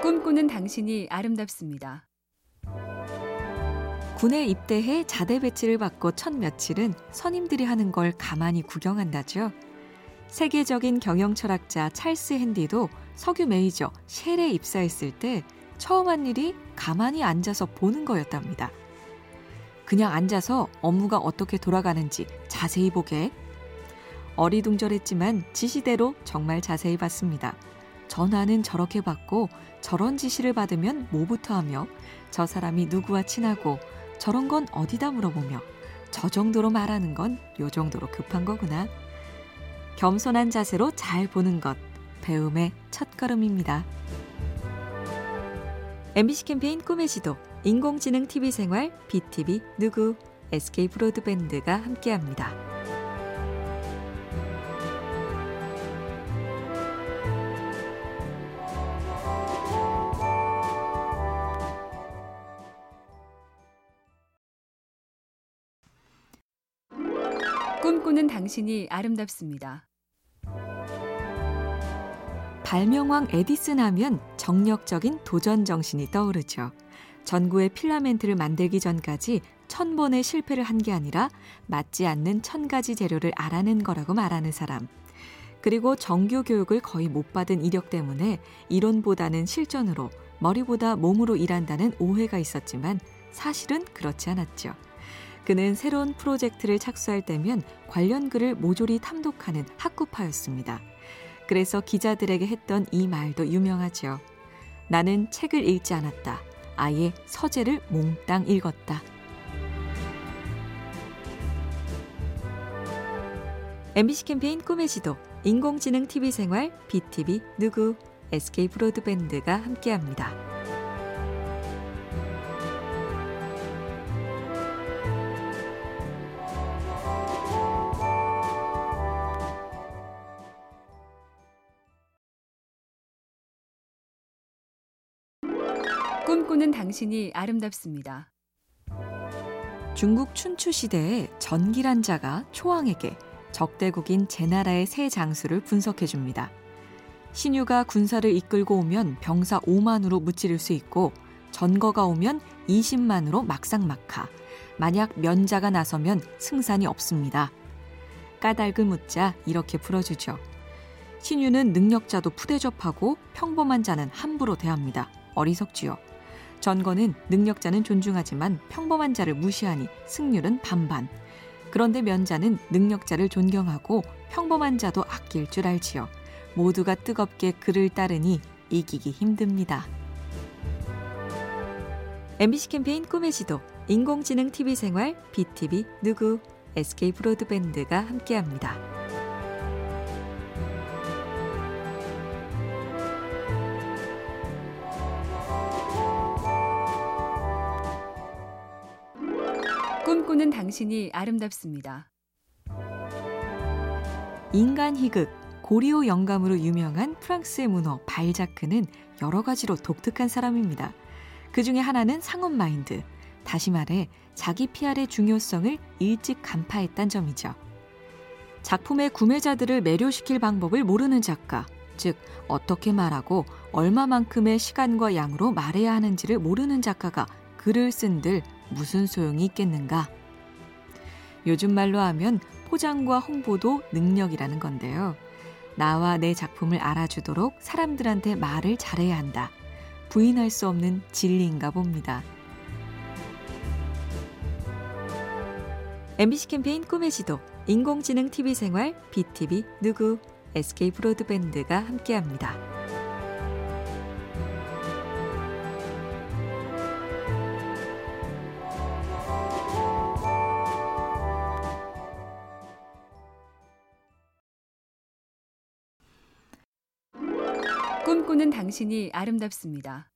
[0.00, 2.06] 꿈꾸는 당신이 아름답습니다.
[4.16, 9.50] 군에 입대해 자대 배치를 받고 첫 며칠은 선임들이 하는 걸 가만히 구경한다죠.
[10.28, 15.42] 세계적인 경영 철학자 찰스 핸디도 석유 메이저 쉘에 입사했을 때
[15.78, 18.70] 처음 한 일이 가만히 앉아서 보는 거였답니다.
[19.84, 23.32] 그냥 앉아서 업무가 어떻게 돌아가는지 자세히 보게.
[24.36, 27.56] 어리둥절했지만 지시대로 정말 자세히 봤습니다.
[28.08, 29.48] 전화는 저렇게 받고
[29.80, 31.86] 저런 지시를 받으면 뭐부터 하며
[32.30, 33.78] 저 사람이 누구와 친하고
[34.18, 35.60] 저런 건 어디다 물어보며
[36.10, 38.86] 저 정도로 말하는 건 요 정도로 급한 거구나.
[39.96, 41.76] 겸손한 자세로 잘 보는 것,
[42.22, 43.84] 배움의 첫걸음입니다.
[46.14, 50.14] MBC 캠페인 꿈의 지도, 인공지능 TV 생활, BTV 누구,
[50.52, 52.67] SK 브로드밴드가 함께합니다.
[68.08, 69.86] 꿈꾸는 당신이 아름답습니다.
[72.64, 76.70] 발명왕 에디슨 하면 정력적인 도전 정신이 떠오르죠.
[77.24, 81.28] 전구의 필라멘트를 만들기 전까지 천 번의 실패를 한 게 아니라
[81.66, 84.88] 맞지 않는 천 가지 재료를 알아낸 거라고 말하는 사람.
[85.60, 93.00] 그리고 정규 교육을 거의 못 받은 이력 때문에 이론보다는 실전으로 머리보다 몸으로 일한다는 오해가 있었지만
[93.32, 94.87] 사실은 그렇지 않았죠.
[95.48, 100.78] 그는 새로운 프로젝트를 착수할 때면 관련 글을 모조리 탐독하는 학구파였습니다.
[101.46, 104.20] 그래서 기자들에게 했던 이 말도 유명하죠.
[104.90, 106.42] 나는 책을 읽지 않았다.
[106.76, 109.00] 아예 서재를 몽땅 읽었다.
[113.94, 117.96] MBC 캠페인 꿈의 지도, 인공지능 TV 생활, BTV 누구,
[118.32, 120.47] SK 브로드밴드가 함께합니다.
[136.28, 138.30] 꿈꾸는 당신이 아름답습니다.
[139.94, 143.16] 중국 춘추 시대에 전기란 자가 초왕에게
[143.50, 146.50] 적대국인 제나라의 새 장수를 분석해 줍니다.
[147.32, 151.12] 신유가 군사를 이끌고 오면 병사 5만으로 무찌를 수 있고
[151.50, 154.28] 전거가 오면 20만으로 막상막하.
[154.76, 157.50] 만약 면자가 나서면 승산이 없습니다.
[158.40, 160.36] 까닭을 묻자 이렇게 풀어주죠.
[161.22, 165.10] 신유는 능력자도 푸대접하고 평범한 자는 함부로 대합니다.
[165.34, 165.96] 어리석지요.
[166.60, 171.08] 전거는 능력자는 존중하지만 평범한 자를 무시하니 승률은 반반.
[171.70, 176.08] 그런데 면자는 능력자를 존경하고 평범한 자도 아낄 줄 알지요.
[176.54, 179.86] 모두가 뜨겁게 그를 따르니 이기기 힘듭니다.
[182.40, 186.38] MBC 캠페인 꿈의 지도, 인공지능 TV 생활, BTV 누구,
[186.76, 188.97] SK 브로드밴드가 함께합니다.
[200.08, 202.08] 꿈꾸는 당신이 아름답습니다.
[204.54, 205.28] 인간 희극,
[205.60, 208.86] 고리오 영감으로 유명한 프랑스의 문호 발자크는
[209.20, 210.94] 여러 가지로 독특한 사람입니다.
[211.52, 213.02] 그 중에 하나는 상업 마인드.
[213.44, 217.54] 다시 말해, 자기 PR의 중요성을 일찍 간파했단 점이죠.
[218.62, 221.66] 작품의 구매자들을 매료시킬 방법을 모르는 작가,
[221.98, 222.16] 즉,
[222.48, 227.26] 어떻게 말하고 얼마만큼의 시간과 양으로 말해야 하는지를 모르는 작가가
[227.58, 228.40] 글을 쓴들
[228.70, 230.08] 무슨 소용이 있겠는가?
[231.46, 235.16] 요즘 말로 하면 포장과 홍보도 능력이라는 건데요.
[235.76, 239.50] 나와 내 작품을 알아주도록 사람들한테 말을 잘해야 한다.
[240.08, 242.22] 부인할 수 없는 진리인가 봅니다.
[246.18, 250.18] MBC 캠페인 꿈의 지도, 인공지능 TV 생활, BTV 누구,
[250.54, 252.77] SK 브로드밴드가 함께합니다.
[268.08, 270.08] 꿈꾸는 당신이 아름답습니다.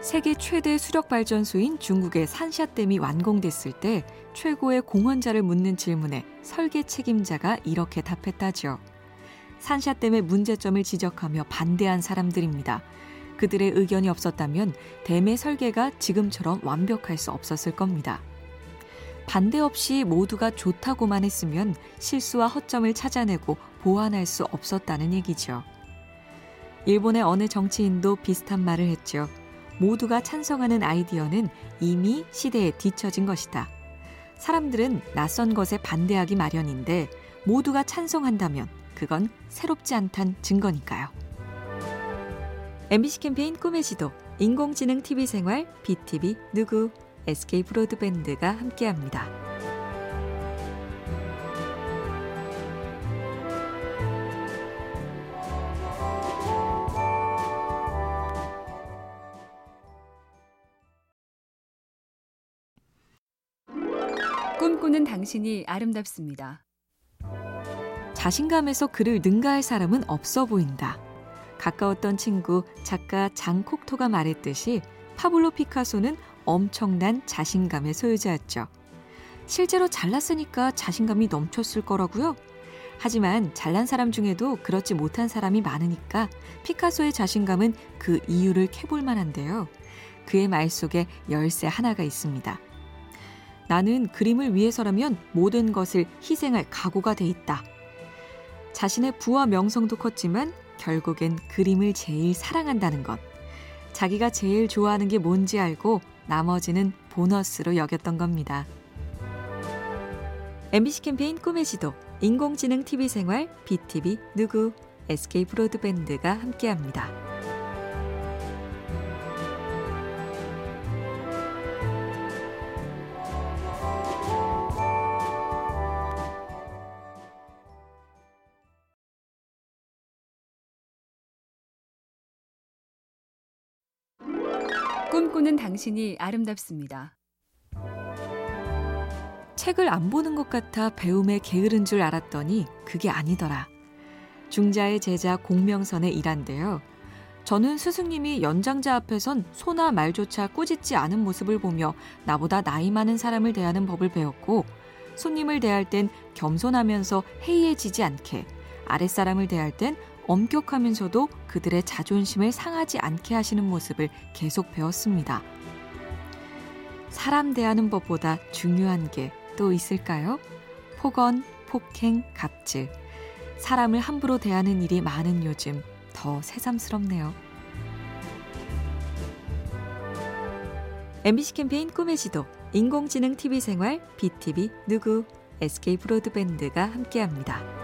[0.00, 8.00] 세계 최대 수력 발전소인 중국의 산샤댐이 완공됐을 때 최고의 공헌자를 묻는 질문에 설계 책임자가 이렇게
[8.00, 8.78] 답했다죠.
[9.58, 12.82] 산샤댐의 문제점을 지적하며 반대한 사람들입니다.
[13.36, 14.72] 그들의 의견이 없었다면
[15.04, 18.22] 댐의 설계가 지금처럼 완벽할 수 없었을 겁니다.
[19.26, 25.62] 반대 없이 모두가 좋다고만 했으면 실수와 허점을 찾아내고 보완할 수 없었다는 얘기죠.
[26.86, 29.28] 일본의 어느 정치인도 비슷한 말을 했죠.
[29.78, 31.48] 모두가 찬성하는 아이디어는
[31.80, 33.68] 이미 시대에 뒤처진 것이다.
[34.38, 37.08] 사람들은 낯선 것에 반대하기 마련인데
[37.44, 41.08] 모두가 찬성한다면 그건 새롭지 않단 증거니까요.
[42.90, 46.90] MBC 캠페인 꿈의 지도, 인공지능 TV 생활, BTV 누구,
[47.26, 49.39] SK 브로드밴드가 함께합니다.
[64.80, 66.64] 꿈꾸는 당신이 아름답습니다.
[68.14, 70.98] 자신감에서 그를 능가할 사람은 없어 보인다.
[71.58, 74.80] 가까웠던 친구 작가 장콕토가 말했듯이
[75.16, 76.16] 파블로 피카소는
[76.46, 78.68] 엄청난 자신감의 소유자였죠.
[79.44, 82.34] 실제로 잘났으니까 자신감이 넘쳤을 거라고요?
[82.98, 86.30] 하지만 잘난 사람 중에도 그렇지 못한 사람이 많으니까
[86.64, 89.68] 피카소의 자신감은 그 이유를 캐볼 만한데요.
[90.24, 92.69] 그의 말 속에 열쇠 하나가 있습니다.
[93.70, 97.62] 나는 그림을 위해서라면 모든 것을 희생할 각오가 돼 있다.
[98.72, 103.20] 자신의 부와 명성도 컸지만 결국엔 그림을 제일 사랑한다는 것.
[103.92, 108.66] 자기가 제일 좋아하는 게 뭔지 알고 나머지는 보너스로 여겼던 겁니다.
[110.72, 114.72] MBC 캠페인 꿈의 지도, 인공지능 TV 생활, BTV 누구,
[115.08, 117.08] SK 브로드밴드가 함께합니다.
[135.10, 137.16] 꿈꾸는 당신이 아름답습니다.
[139.56, 143.66] 책을 안 보는 것 같아 배움에 게으른 줄 알았더니 그게 아니더라.
[144.50, 146.80] 중자의 제자 공명선의 일한데요.
[147.42, 151.92] 저는 스승님이 연장자 앞에선 소나 말조차 꾸짖지 않은 모습을 보며
[152.24, 154.64] 나보다 나이 많은 사람을 대하는 법을 배웠고
[155.16, 158.46] 손님을 대할 땐 겸손하면서 해이해지지 않게
[158.86, 159.96] 아랫사람을 대할 땐
[160.30, 165.42] 엄격하면서도 그들의 자존심을 상하지 않게 하시는 모습을 계속 배웠습니다.
[167.08, 170.38] 사람 대하는 법보다 중요한 게 또 있을까요?
[170.96, 172.90] 폭언, 폭행, 갑질.
[173.58, 175.82] 사람을 함부로 대하는 일이 많은 요즘
[176.14, 177.34] 더 새삼스럽네요.
[181.24, 185.26] MBC 캠페인 꿈의 지도, 인공지능 TV 생활, BTV 누구,
[185.60, 187.79] SK 브로드밴드가 함께합니다.